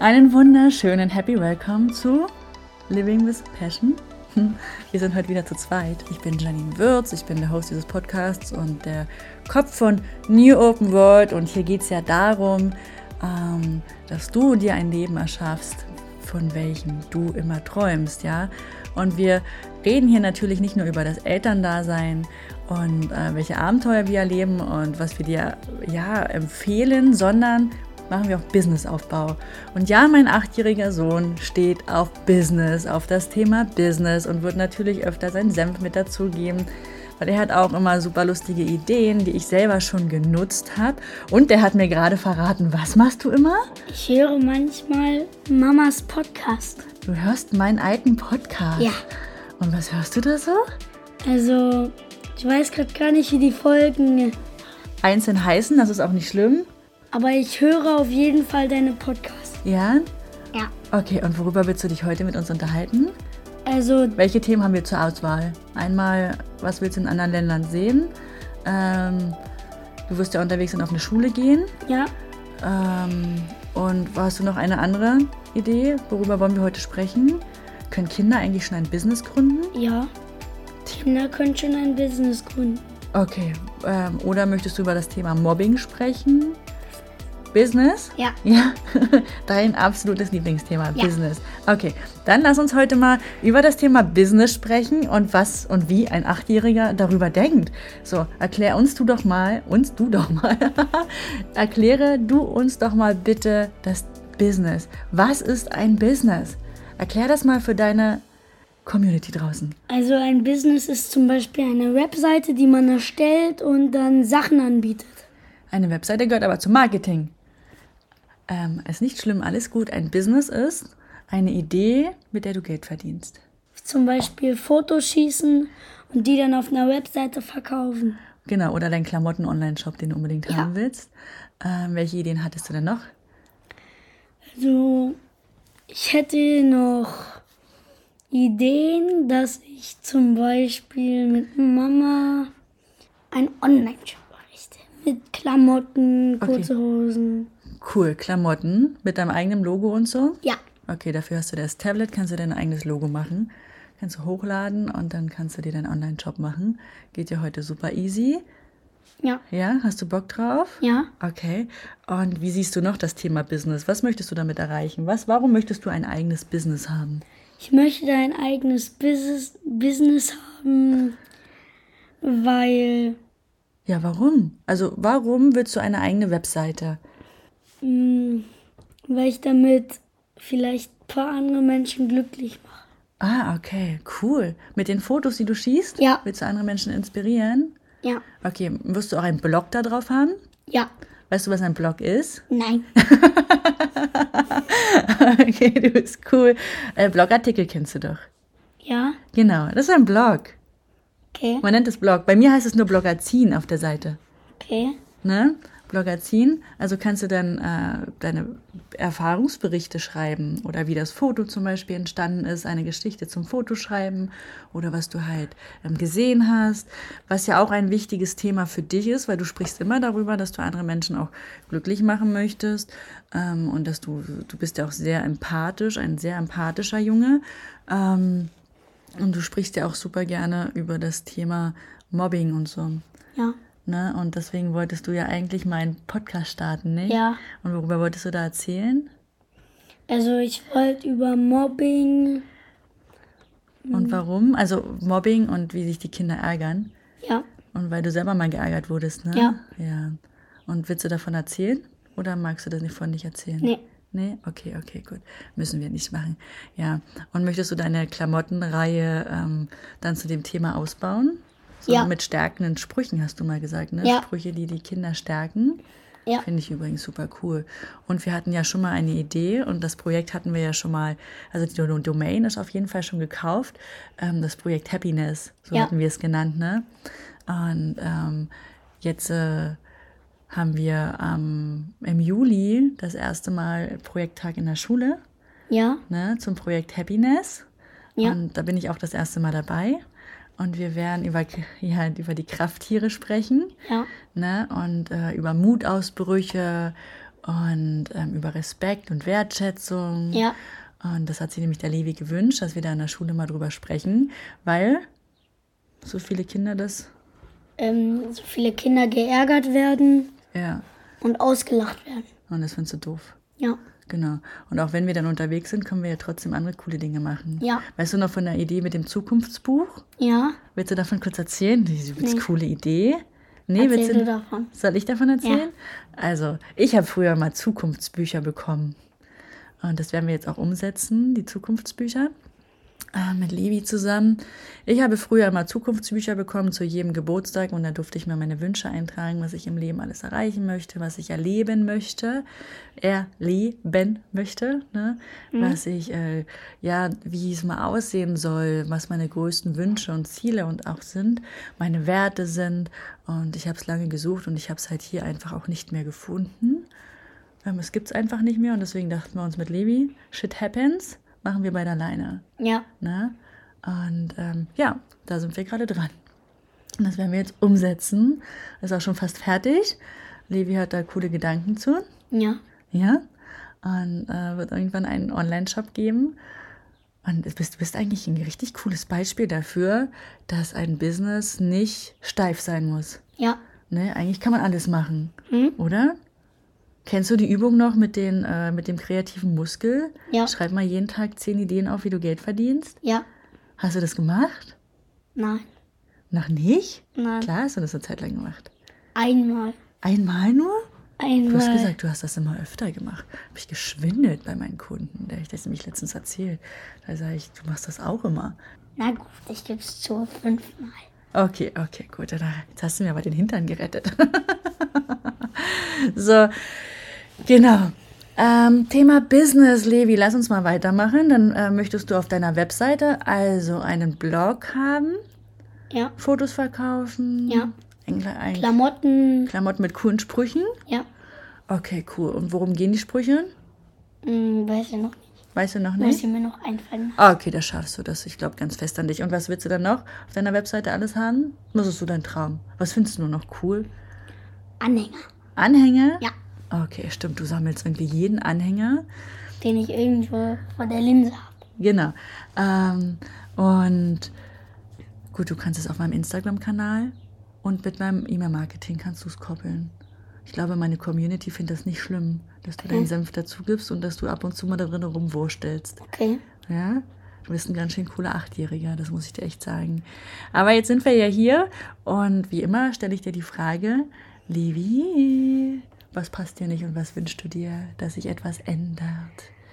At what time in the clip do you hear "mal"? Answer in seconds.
92.96-93.18, 99.24-99.62, 100.30-100.56, 102.94-103.14, 107.44-107.60, 235.66-235.76, 248.34-248.50, 263.44-263.60, 268.82-268.92, 270.92-271.16, 283.50-283.98, 289.40-289.52, 303.32-303.46, 327.36-327.52, 335.50-335.66, 347.64-347.84, 390.70-390.84, 420.48-420.64, 464.66-464.76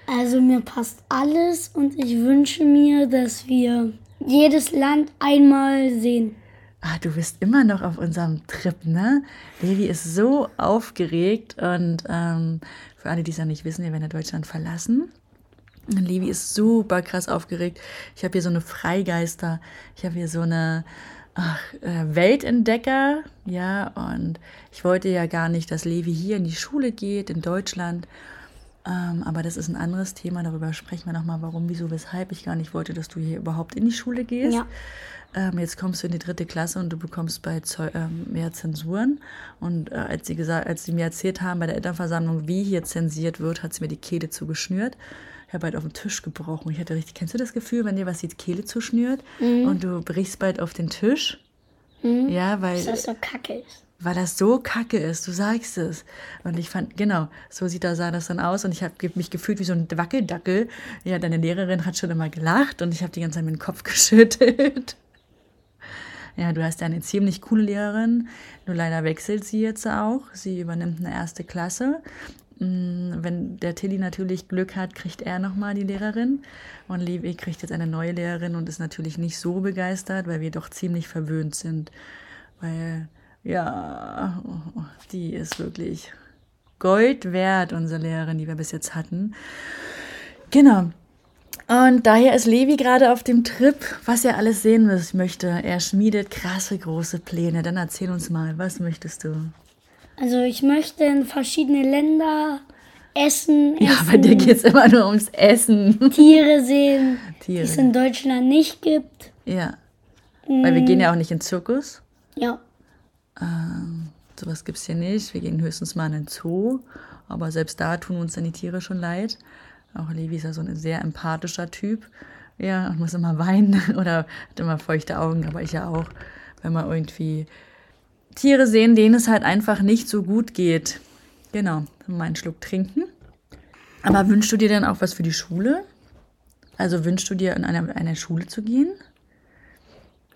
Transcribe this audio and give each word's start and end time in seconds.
Also 0.07 0.39
mir 0.39 0.61
passt 0.61 1.03
alles 1.09 1.69
und 1.73 1.97
ich 1.97 2.17
wünsche 2.17 2.63
mir, 2.63 3.07
dass 3.07 3.47
wir 3.47 3.93
jedes 4.25 4.71
Land 4.71 5.11
einmal 5.19 5.99
sehen. 5.99 6.35
Ah, 6.81 6.97
du 7.01 7.09
bist 7.09 7.37
immer 7.39 7.63
noch 7.63 7.81
auf 7.81 7.97
unserem 7.97 8.45
Trip, 8.47 8.85
ne? 8.85 9.23
Levi 9.61 9.87
ist 9.87 10.03
so 10.03 10.47
aufgeregt 10.57 11.57
und 11.61 12.03
ähm, 12.07 12.61
für 12.95 13.09
alle, 13.09 13.23
die 13.23 13.31
es 13.31 13.37
ja 13.37 13.45
nicht 13.45 13.65
wissen, 13.65 13.83
wir 13.83 13.91
werden 13.91 14.03
ja 14.03 14.09
Deutschland 14.09 14.45
verlassen. 14.45 15.11
Und 15.87 16.07
Levi 16.07 16.29
ist 16.29 16.53
super 16.53 17.01
krass 17.01 17.27
aufgeregt. 17.29 17.79
Ich 18.15 18.23
habe 18.23 18.33
hier 18.33 18.41
so 18.41 18.49
eine 18.49 18.61
Freigeister, 18.61 19.59
ich 19.95 20.05
habe 20.05 20.15
hier 20.15 20.27
so 20.27 20.41
eine 20.41 20.85
ach, 21.37 21.61
äh, 21.81 22.15
Weltentdecker, 22.15 23.23
ja, 23.45 23.91
und 23.95 24.39
ich 24.71 24.83
wollte 24.83 25.07
ja 25.07 25.27
gar 25.27 25.49
nicht, 25.49 25.71
dass 25.71 25.85
Levi 25.85 26.13
hier 26.13 26.37
in 26.37 26.43
die 26.43 26.55
Schule 26.55 26.91
geht, 26.91 27.29
in 27.29 27.41
Deutschland. 27.41 28.07
Ähm, 28.85 29.23
aber 29.23 29.43
das 29.43 29.55
ist 29.55 29.67
ein 29.67 29.75
anderes 29.75 30.13
Thema, 30.13 30.43
darüber 30.43 30.73
sprechen 30.73 31.05
wir 31.05 31.13
nochmal, 31.13 31.41
warum, 31.41 31.69
wieso, 31.69 31.91
weshalb 31.91 32.31
ich 32.31 32.43
gar 32.43 32.55
nicht 32.55 32.73
wollte, 32.73 32.93
dass 32.93 33.07
du 33.07 33.19
hier 33.19 33.37
überhaupt 33.37 33.75
in 33.75 33.85
die 33.85 33.91
Schule 33.91 34.23
gehst. 34.23 34.55
Ja. 34.55 34.65
Ähm, 35.35 35.59
jetzt 35.59 35.77
kommst 35.77 36.01
du 36.01 36.07
in 36.07 36.13
die 36.13 36.19
dritte 36.19 36.45
Klasse 36.45 36.79
und 36.79 36.89
du 36.89 36.97
bekommst 36.97 37.43
bei 37.43 37.59
Zeu 37.59 37.89
ähm, 37.93 38.25
mehr 38.31 38.53
Zensuren. 38.53 39.19
Und 39.59 39.91
äh, 39.91 39.95
als, 39.95 40.25
sie 40.25 40.35
gesagt, 40.35 40.67
als 40.67 40.85
sie 40.85 40.93
mir 40.93 41.03
erzählt 41.03 41.41
haben 41.41 41.59
bei 41.59 41.67
der 41.67 41.75
Elternversammlung, 41.75 42.47
wie 42.47 42.63
hier 42.63 42.83
zensiert 42.83 43.39
wird, 43.39 43.61
hat 43.61 43.73
sie 43.73 43.81
mir 43.81 43.89
die 43.89 43.97
Kehle 43.97 44.29
zugeschnürt. 44.29 44.97
Ich 45.47 45.53
habe 45.53 45.65
halt 45.67 45.75
auf 45.75 45.83
den 45.83 45.93
Tisch 45.93 46.21
gebrochen. 46.21 46.71
Ich 46.71 46.79
hatte 46.79 46.93
richtig, 46.95 47.13
kennst 47.13 47.33
du 47.33 47.37
das 47.37 47.53
Gefühl, 47.53 47.85
wenn 47.85 47.95
dir 47.95 48.05
was 48.05 48.19
die 48.19 48.27
Kehle 48.27 48.65
zuschnürt 48.65 49.21
und 49.39 49.83
du 49.83 50.01
brichst 50.01 50.39
bald 50.39 50.59
auf 50.59 50.73
den 50.73 50.89
Tisch? 50.89 51.39
Ja, 52.03 52.61
weil 52.61 52.83
das 52.83 53.03
so 53.03 53.15
kacke 53.19 53.53
ist. 53.59 53.83
weil 53.99 54.13
das 54.13 54.37
so 54.37 54.59
kacke 54.59 54.97
ist, 54.97 55.25
du 55.27 55.31
sagst 55.31 55.77
es. 55.77 56.05
Und 56.43 56.59
ich 56.59 56.69
fand, 56.69 56.95
genau, 56.97 57.27
so 57.49 57.67
sieht 57.67 57.83
da, 57.83 57.95
sah 57.95 58.11
das 58.11 58.27
dann 58.27 58.39
aus 58.39 58.65
und 58.65 58.71
ich 58.71 58.83
habe 58.83 58.93
mich 59.15 59.29
gefühlt 59.29 59.59
wie 59.59 59.63
so 59.63 59.73
ein 59.73 59.87
Wackeldackel. 59.89 60.67
Ja, 61.05 61.17
deine 61.17 61.37
Lehrerin 61.37 61.85
hat 61.85 61.97
schon 61.97 62.11
immer 62.11 62.29
gelacht 62.29 62.81
und 62.81 62.93
ich 62.93 63.01
habe 63.01 63.11
die 63.11 63.21
ganze 63.21 63.35
Zeit 63.39 63.45
mit 63.45 63.55
dem 63.55 63.59
Kopf 63.59 63.83
geschüttelt. 63.83 64.95
Ja, 66.35 66.53
du 66.53 66.63
hast 66.63 66.81
ja 66.81 66.85
eine 66.85 66.99
ziemlich 66.99 67.41
coole 67.41 67.63
Lehrerin, 67.63 68.27
nur 68.67 68.75
leider 68.75 69.03
wechselt 69.03 69.43
sie 69.43 69.61
jetzt 69.61 69.87
auch. 69.87 70.21
Sie 70.33 70.59
übernimmt 70.61 70.99
eine 71.03 71.11
erste 71.15 71.43
Klasse. 71.43 71.99
Mm, 72.59 73.23
Wenn 73.23 73.57
der 73.57 73.75
Tilly 73.75 73.97
natürlich 73.97 74.47
Glück 74.47 74.75
hat, 74.75 74.95
kriegt 74.95 75.21
er 75.21 75.39
nochmal 75.39 75.73
die 75.73 75.83
Lehrerin. 75.83 76.41
Und 76.87 77.01
Levi 77.01 77.35
kriegt 77.35 77.61
jetzt 77.61 77.71
eine 77.71 77.87
neue 77.87 78.11
Lehrerin 78.11 78.55
und 78.55 78.69
ist 78.69 78.79
natürlich 78.79 79.17
nicht 79.17 79.37
so 79.37 79.59
begeistert, 79.61 80.27
weil 80.27 80.41
wir 80.41 80.51
doch 80.51 80.69
ziemlich 80.69 81.07
verwöhnt 81.07 81.55
sind. 81.55 81.91
Weil, 82.61 83.07
ja, 83.43 84.41
die 85.11 85.33
ist 85.33 85.59
wirklich 85.59 86.11
Gold 86.79 87.31
wert, 87.31 87.73
unsere 87.73 88.01
Lehrerin, 88.01 88.37
die 88.37 88.47
wir 88.47 88.55
bis 88.55 88.71
jetzt 88.71 88.95
hatten. 88.95 89.33
Genau. 90.51 90.91
Und 91.67 92.07
daher 92.07 92.33
ist 92.33 92.45
Levi 92.45 92.77
gerade 92.77 93.11
auf 93.11 93.23
dem 93.23 93.43
Trip, 93.43 93.75
was 94.05 94.23
er 94.23 94.37
alles 94.37 94.61
sehen 94.61 94.89
möchte. 95.13 95.47
Er 95.47 95.79
schmiedet 95.81 96.31
krasse 96.31 96.77
große 96.77 97.19
Pläne. 97.19 97.61
Dann 97.61 97.75
erzähl 97.75 98.09
uns 98.09 98.29
mal, 98.29 98.57
was 98.57 98.79
möchtest 98.79 99.25
du? 99.25 99.35
Also 100.19 100.41
ich 100.41 100.63
möchte 100.63 101.03
in 101.03 101.25
verschiedene 101.25 101.83
Länder 101.89 102.59
essen, 103.13 103.77
Ja, 103.79 103.91
essen 103.91 104.07
bei 104.11 104.17
dir 104.17 104.35
geht 104.35 104.57
es 104.57 104.63
immer 104.63 104.87
nur 104.87 105.07
ums 105.07 105.29
Essen. 105.29 105.99
Tiere 106.11 106.63
sehen, 106.63 107.17
die 107.47 107.57
es 107.59 107.73
Tiere. 107.73 107.87
in 107.87 107.93
Deutschland 107.93 108.47
nicht 108.47 108.81
gibt. 108.81 109.31
Ja. 109.45 109.75
Weil 110.47 110.73
wir 110.75 110.81
gehen 110.81 110.99
ja 110.99 111.11
auch 111.11 111.15
nicht 111.15 111.31
in 111.31 111.37
den 111.37 111.41
Zirkus. 111.41 112.01
Ja. 112.35 112.59
Sowas 114.39 114.65
gibt 114.65 114.77
es 114.77 114.85
hier 114.85 114.95
nicht. 114.95 115.33
Wir 115.33 115.41
gehen 115.41 115.61
höchstens 115.61 115.95
mal 115.95 116.07
in 116.07 116.13
den 116.13 116.27
Zoo. 116.27 116.79
aber 117.27 117.51
selbst 117.51 117.79
da 117.79 117.97
tun 117.97 118.17
uns 118.17 118.33
dann 118.33 118.43
die 118.45 118.51
Tiere 118.51 118.81
schon 118.81 118.97
leid. 118.97 119.37
Auch 119.93 120.09
Levi 120.11 120.35
ist 120.37 120.43
ja 120.43 120.53
so 120.53 120.61
ein 120.61 120.75
sehr 120.75 121.01
empathischer 121.01 121.69
Typ. 121.69 122.07
Ja, 122.57 122.87
und 122.87 122.99
muss 122.99 123.13
immer 123.13 123.37
weinen 123.37 123.81
oder 123.97 124.25
hat 124.49 124.59
immer 124.59 124.77
feuchte 124.79 125.19
Augen, 125.19 125.45
aber 125.45 125.61
ich 125.61 125.73
ja 125.73 125.87
auch, 125.87 126.05
wenn 126.61 126.73
man 126.73 126.89
irgendwie 126.89 127.45
Tiere 128.37 128.67
sehen, 128.67 128.95
denen 128.95 129.15
es 129.15 129.27
halt 129.27 129.43
einfach 129.43 129.81
nicht 129.81 130.07
so 130.07 130.21
gut 130.21 130.53
geht. 130.53 130.99
Genau, 131.51 131.85
mal 132.05 132.25
einen 132.25 132.35
Schluck 132.35 132.61
trinken. 132.61 133.03
Aber 134.03 134.29
wünschst 134.29 134.51
du 134.51 134.57
dir 134.57 134.69
dann 134.69 134.85
auch 134.85 135.01
was 135.01 135.15
für 135.15 135.23
die 135.23 135.33
Schule? 135.33 135.83
Also 136.77 137.03
wünschst 137.03 137.27
du 137.31 137.35
dir 137.35 137.55
in 137.55 137.65
eine, 137.65 137.95
eine 137.95 138.15
Schule 138.15 138.45
zu 138.45 138.61
gehen? 138.61 138.91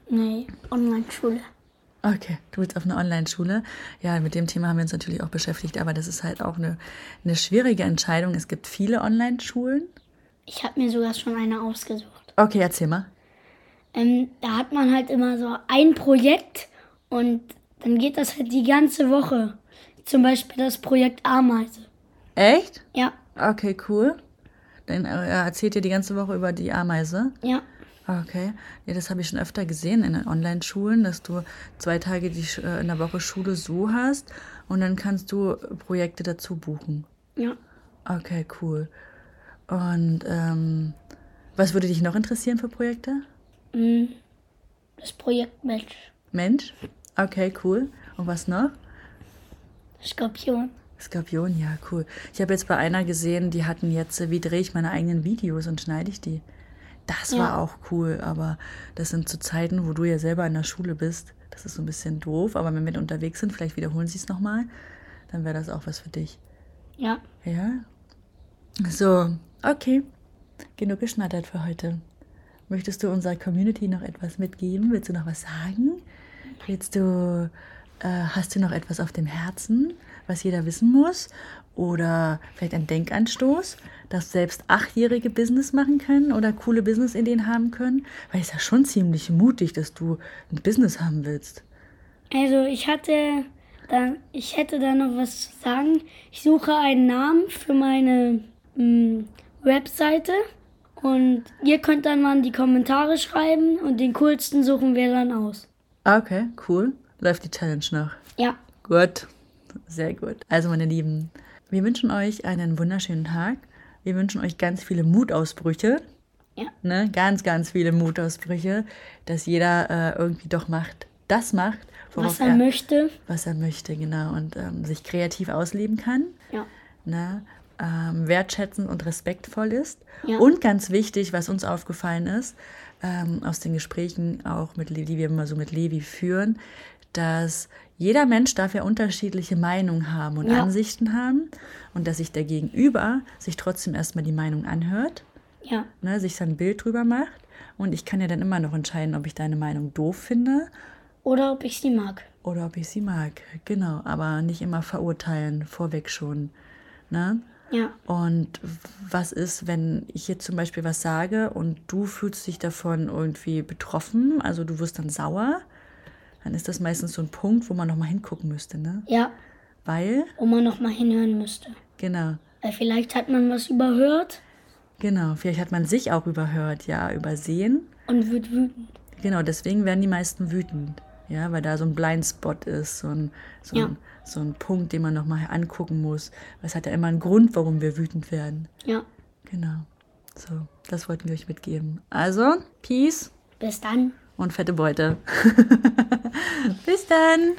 Nee, 0.09 0.47
Online-Schule. 0.71 1.39
Okay, 2.01 2.39
du 2.51 2.61
willst 2.61 2.75
auf 2.75 2.85
eine 2.85 2.97
Online-Schule. 2.97 3.63
Ja, 4.01 4.19
mit 4.19 4.33
dem 4.33 4.47
Thema 4.47 4.69
haben 4.69 4.77
wir 4.77 4.83
uns 4.83 4.91
natürlich 4.91 5.21
auch 5.21 5.29
beschäftigt, 5.29 5.77
aber 5.77 5.93
das 5.93 6.07
ist 6.07 6.23
halt 6.23 6.41
auch 6.41 6.57
eine, 6.57 6.77
eine 7.23 7.35
schwierige 7.35 7.83
Entscheidung. 7.83 8.33
Es 8.33 8.47
gibt 8.47 8.65
viele 8.65 9.01
Online-Schulen. 9.01 9.83
Ich 10.47 10.63
habe 10.63 10.79
mir 10.81 10.89
sogar 10.89 11.13
schon 11.13 11.35
eine 11.35 11.61
ausgesucht. 11.61 12.33
Okay, 12.35 12.59
erzähl 12.59 12.87
mal. 12.87 13.05
Ähm, 13.93 14.31
da 14.41 14.57
hat 14.57 14.73
man 14.73 14.91
halt 14.91 15.11
immer 15.11 15.37
so 15.37 15.55
ein 15.67 15.93
Projekt 15.93 16.67
und 17.09 17.41
dann 17.83 17.97
geht 17.97 18.17
das 18.17 18.37
halt 18.37 18.51
die 18.51 18.63
ganze 18.63 19.09
Woche. 19.09 19.57
Zum 20.05 20.23
Beispiel 20.23 20.63
das 20.63 20.77
Projekt 20.77 21.19
Ameise. 21.25 21.81
Echt? 22.35 22.83
Ja, 22.95 23.13
Okay, 23.35 23.77
cool. 23.87 24.17
Dann 24.87 25.05
äh, 25.05 25.09
er 25.09 25.43
erzählt 25.45 25.75
dir 25.75 25.81
die 25.81 25.89
ganze 25.89 26.15
Woche 26.15 26.35
über 26.35 26.51
die 26.53 26.71
Ameise. 26.71 27.31
ja, 27.43 27.61
Okay. 28.07 28.51
Ja, 28.85 28.93
das 28.93 29.09
habe 29.09 29.21
ich 29.21 29.29
schon 29.29 29.39
öfter 29.39 29.65
gesehen 29.65 30.03
in 30.03 30.13
den 30.13 30.27
Online-Schulen, 30.27 31.03
dass 31.03 31.21
du 31.21 31.43
zwei 31.77 31.97
Tage 31.99 32.29
die, 32.29 32.45
äh, 32.61 32.81
in 32.81 32.87
der 32.87 32.99
Woche 32.99 33.19
Schule 33.21 33.55
so 33.55 33.89
hast 33.93 34.33
und 34.67 34.81
dann 34.81 34.95
kannst 34.95 35.31
du 35.31 35.55
Projekte 35.85 36.23
dazu 36.23 36.55
buchen. 36.55 37.05
ja. 37.35 37.53
Okay, 38.05 38.45
cool. 38.61 38.89
Und 39.67 40.21
ähm, 40.27 40.93
was 41.55 41.73
würde 41.73 41.87
dich 41.87 42.01
noch 42.01 42.15
interessieren 42.15 42.57
für 42.57 42.67
Projekte? 42.67 43.13
Mm, 43.73 44.05
Das 44.97 45.13
Projekt 45.13 45.63
Mensch. 45.63 45.95
Mensch? 46.31 46.73
Okay, 47.15 47.53
cool. 47.63 47.89
Und 48.17 48.27
was 48.27 48.47
noch? 48.47 48.69
Skorpion. 50.03 50.69
Skorpion, 50.99 51.57
ja, 51.59 51.77
cool. 51.91 52.05
Ich 52.33 52.41
habe 52.41 52.53
jetzt 52.53 52.67
bei 52.67 52.77
einer 52.77 53.03
gesehen, 53.03 53.51
die 53.51 53.65
hatten 53.65 53.91
jetzt, 53.91 54.29
wie 54.29 54.39
drehe 54.39 54.59
ich 54.59 54.73
meine 54.73 54.91
eigenen 54.91 55.23
Videos 55.23 55.67
und 55.67 55.81
schneide 55.81 56.09
ich 56.11 56.21
die. 56.21 56.41
Das 57.07 57.31
Ja. 57.31 57.39
war 57.39 57.57
auch 57.59 57.75
cool, 57.91 58.19
aber 58.21 58.57
das 58.95 59.09
sind 59.09 59.27
zu 59.27 59.39
Zeiten, 59.39 59.87
wo 59.87 59.93
du 59.93 60.03
ja 60.03 60.19
selber 60.19 60.45
in 60.45 60.53
der 60.53 60.63
Schule 60.63 60.95
bist. 60.95 61.33
Das 61.49 61.65
ist 61.65 61.75
so 61.75 61.81
ein 61.81 61.85
bisschen 61.85 62.19
doof, 62.19 62.55
aber 62.55 62.73
wenn 62.73 62.85
wir 62.85 62.97
unterwegs 62.97 63.39
sind, 63.39 63.51
vielleicht 63.51 63.75
wiederholen 63.75 64.07
sie 64.07 64.17
es 64.17 64.27
nochmal, 64.29 64.65
dann 65.31 65.43
wäre 65.43 65.55
das 65.55 65.69
auch 65.69 65.85
was 65.85 65.99
für 65.99 66.09
dich. 66.09 66.37
Ja. 66.97 67.17
Ja? 67.43 67.71
So, 68.89 69.35
okay. 69.63 70.03
Genug 70.77 70.99
geschnattert 70.99 71.47
für 71.47 71.65
heute. 71.65 71.99
Möchtest 72.69 73.03
du 73.03 73.11
unserer 73.11 73.35
Community 73.35 73.87
noch 73.87 74.01
etwas 74.01 74.37
mitgeben? 74.37 74.91
Willst 74.91 75.09
du 75.09 75.13
noch 75.13 75.25
was 75.25 75.41
sagen? 75.41 76.01
Willst 76.67 76.95
du, 76.95 77.49
äh, 77.99 78.07
hast 78.07 78.55
du 78.55 78.59
noch 78.59 78.71
etwas 78.71 78.99
auf 78.99 79.11
dem 79.11 79.25
Herzen, 79.25 79.93
was 80.27 80.43
jeder 80.43 80.65
wissen 80.65 80.91
muss? 80.91 81.29
Oder 81.75 82.39
vielleicht 82.55 82.73
ein 82.73 82.87
Denkanstoß, 82.87 83.77
dass 84.09 84.31
selbst 84.31 84.63
Achtjährige 84.67 85.29
Business 85.29 85.73
machen 85.73 85.99
können 85.99 86.31
oder 86.31 86.51
coole 86.51 86.83
Business-Ideen 86.83 87.47
haben 87.47 87.71
können? 87.71 88.05
Weil 88.31 88.41
es 88.41 88.47
ist 88.47 88.53
ja 88.53 88.59
schon 88.59 88.85
ziemlich 88.85 89.29
mutig, 89.29 89.73
dass 89.73 89.93
du 89.93 90.17
ein 90.51 90.61
Business 90.61 90.99
haben 90.99 91.25
willst. 91.25 91.63
Also 92.33 92.63
ich 92.63 92.87
hatte 92.87 93.45
da, 93.87 94.13
ich 94.31 94.57
hätte 94.57 94.79
da 94.79 94.93
noch 94.93 95.17
was 95.17 95.49
zu 95.49 95.57
sagen. 95.61 96.01
Ich 96.31 96.41
suche 96.41 96.75
einen 96.75 97.07
Namen 97.07 97.49
für 97.49 97.73
meine 97.73 98.41
mm, 98.75 99.25
Webseite 99.63 100.33
und 101.01 101.43
ihr 101.63 101.79
könnt 101.79 102.05
dann 102.05 102.21
mal 102.21 102.37
in 102.37 102.43
die 102.43 102.51
Kommentare 102.51 103.17
schreiben 103.17 103.77
und 103.79 103.99
den 103.99 104.13
coolsten 104.13 104.63
suchen 104.63 104.95
wir 104.95 105.11
dann 105.11 105.31
aus. 105.31 105.67
Okay, 106.03 106.47
cool. 106.67 106.93
Läuft 107.19 107.43
die 107.43 107.51
Challenge 107.51 107.85
noch. 107.91 108.11
Ja, 108.37 108.55
Gut, 108.83 109.27
sehr 109.87 110.13
gut. 110.13 110.37
Also 110.49 110.67
meine 110.67 110.85
Lieben, 110.85 111.29
wir 111.69 111.83
wünschen 111.83 112.11
euch 112.11 112.43
einen 112.45 112.77
wunderschönen 112.77 113.23
Tag. 113.25 113.57
Wir 114.03 114.15
wünschen 114.15 114.41
euch 114.41 114.57
ganz 114.57 114.83
viele 114.83 115.03
Mutausbrüche. 115.03 116.01
Ja. 116.55 116.65
Ne? 116.81 117.09
Ganz, 117.13 117.43
ganz 117.43 117.71
viele 117.71 117.91
Mutausbrüche, 117.91 118.83
dass 119.25 119.45
jeder 119.45 119.89
äh, 119.89 120.19
irgendwie 120.19 120.49
doch 120.49 120.67
macht, 120.67 121.07
das 121.29 121.53
macht, 121.53 121.79
was 122.15 122.39
er 122.41 122.55
möchte. 122.55 123.09
was 123.27 123.45
er 123.45 123.53
möchte, 123.53 123.95
genau, 123.95 124.33
und 124.33 124.57
ähm, 124.57 124.83
sich 124.83 125.03
kreativ 125.03 125.47
ausleben 125.47 125.95
kann. 125.95 126.25
Ja, 126.51 126.65
Ne? 127.03 127.43
Ähm, 127.83 128.27
wertschätzend 128.27 128.87
und 128.87 129.07
respektvoll 129.07 129.73
ist. 129.73 129.97
Ja. 130.27 130.37
Und 130.37 130.61
ganz 130.61 130.91
wichtig, 130.91 131.33
was 131.33 131.49
uns 131.49 131.63
aufgefallen 131.63 132.27
ist, 132.27 132.55
ähm, 133.01 133.41
aus 133.43 133.59
den 133.59 133.73
Gesprächen 133.73 134.45
auch 134.45 134.75
mit 134.77 134.91
Levi, 134.91 135.05
die 135.05 135.17
wir 135.17 135.25
immer 135.25 135.47
so 135.47 135.55
mit 135.55 135.71
Levi 135.71 135.99
führen, 136.01 136.59
dass 137.13 137.69
jeder 137.97 138.27
Mensch 138.27 138.53
darf 138.53 138.75
ja 138.75 138.83
unterschiedliche 138.83 139.55
Meinungen 139.55 140.13
haben 140.13 140.37
und 140.37 140.47
Ja. 140.51 140.61
Ansichten 140.61 141.13
haben 141.15 141.49
und 141.95 142.05
dass 142.05 142.17
sich 142.17 142.31
der 142.31 142.43
Gegenüber 142.43 143.21
sich 143.39 143.57
trotzdem 143.57 143.95
erstmal 143.95 144.23
die 144.23 144.31
Meinung 144.31 144.65
anhört, 144.65 145.23
ja, 145.63 145.85
ne, 146.03 146.19
sich 146.19 146.35
sein 146.35 146.57
Bild 146.57 146.83
drüber 146.83 147.03
macht 147.03 147.41
und 147.79 147.93
ich 147.93 148.05
kann 148.05 148.21
ja 148.21 148.27
dann 148.27 148.41
immer 148.41 148.59
noch 148.59 148.73
entscheiden, 148.73 149.15
ob 149.15 149.25
ich 149.25 149.33
deine 149.33 149.55
Meinung 149.55 149.91
doof 149.95 150.17
finde 150.17 150.67
oder 151.23 151.51
ob 151.51 151.63
ich 151.63 151.79
sie 151.81 151.89
mag. 151.89 152.21
oder 152.43 152.67
ob 152.67 152.77
ich 152.77 152.87
sie 152.89 153.01
mag. 153.01 153.41
Genau, 153.65 154.01
aber 154.03 154.43
nicht 154.43 154.61
immer 154.61 154.83
verurteilen, 154.83 155.65
vorweg 155.65 156.09
schon. 156.11 156.51
Ne? 157.09 157.39
Ja, 157.71 157.91
Und 158.05 158.59
was 159.09 159.31
ist, 159.31 159.65
wenn 159.67 160.05
ich 160.13 160.27
jetzt 160.27 160.45
zum 160.45 160.55
Beispiel 160.55 160.83
was 160.83 161.01
sage 161.01 161.49
und 161.51 161.79
du 161.87 162.05
fühlst 162.05 162.45
dich 162.47 162.59
davon 162.59 163.07
irgendwie 163.07 163.61
betroffen, 163.61 164.41
also 164.41 164.63
du 164.63 164.79
wirst 164.79 164.99
dann 164.99 165.09
sauer, 165.09 165.61
dann 166.43 166.53
ist 166.53 166.67
das 166.67 166.79
meistens 166.79 167.13
so 167.13 167.21
ein 167.21 167.29
Punkt, 167.29 167.69
wo 167.69 167.73
man 167.73 167.87
nochmal 167.87 168.09
hingucken 168.09 168.49
müsste, 168.49 168.77
ne? 168.77 169.03
ja, 169.07 169.31
Weil, 169.85 170.25
wo 170.37 170.45
man 170.45 170.63
noch 170.63 170.79
mal 170.79 170.91
hinhören 170.91 171.37
müsste. 171.37 171.69
genau, 171.97 172.35
Weil 172.61 172.71
vielleicht 172.73 173.15
hat 173.15 173.29
man 173.29 173.49
was 173.49 173.67
überhört 173.69 174.41
genau, 174.99 175.33
vielleicht 175.35 175.59
hat 175.59 175.71
man 175.71 175.85
sich 175.85 176.11
auch 176.11 176.27
überhört, 176.27 176.85
ja, 176.87 177.11
übersehen. 177.11 177.81
und 178.07 178.29
wird 178.31 178.51
wütend. 178.51 178.87
Genau, 179.23 179.41
deswegen 179.43 179.85
werden 179.85 180.01
die 180.01 180.07
meisten 180.07 180.51
wütend, 180.51 181.01
ja, 181.31 181.51
weil 181.51 181.61
da 181.61 181.77
so 181.77 181.85
ein 181.85 181.95
Blindspot 181.95 182.65
ist, 182.65 182.99
so 182.99 183.07
ein, 183.07 183.31
so 183.61 183.75
Ja. 183.77 183.85
ein, 183.85 183.97
so 184.25 184.39
ein 184.39 184.53
Punkt, 184.53 184.93
den 184.93 185.01
man 185.01 185.13
nochmal 185.13 185.47
angucken 185.49 186.01
muss. 186.01 186.31
Es 186.61 186.75
hat 186.75 186.85
ja 186.85 186.91
immer 186.91 187.07
einen 187.07 187.19
Grund, 187.19 187.55
warum 187.55 187.81
wir 187.81 187.97
wütend 187.97 188.31
werden. 188.31 188.67
Ja, 188.85 189.03
Genau. 189.45 189.77
So, 190.35 190.67
das 190.89 191.09
wollten 191.09 191.25
wir 191.27 191.33
euch 191.33 191.47
mitgeben. 191.49 192.01
Also, 192.09 192.55
Peace 192.81 193.31
bis 193.59 193.81
dann. 193.81 194.13
und 194.37 194.53
fette 194.53 194.71
Beute. 194.73 195.17
Bis 196.85 197.05
dann. 197.07 197.53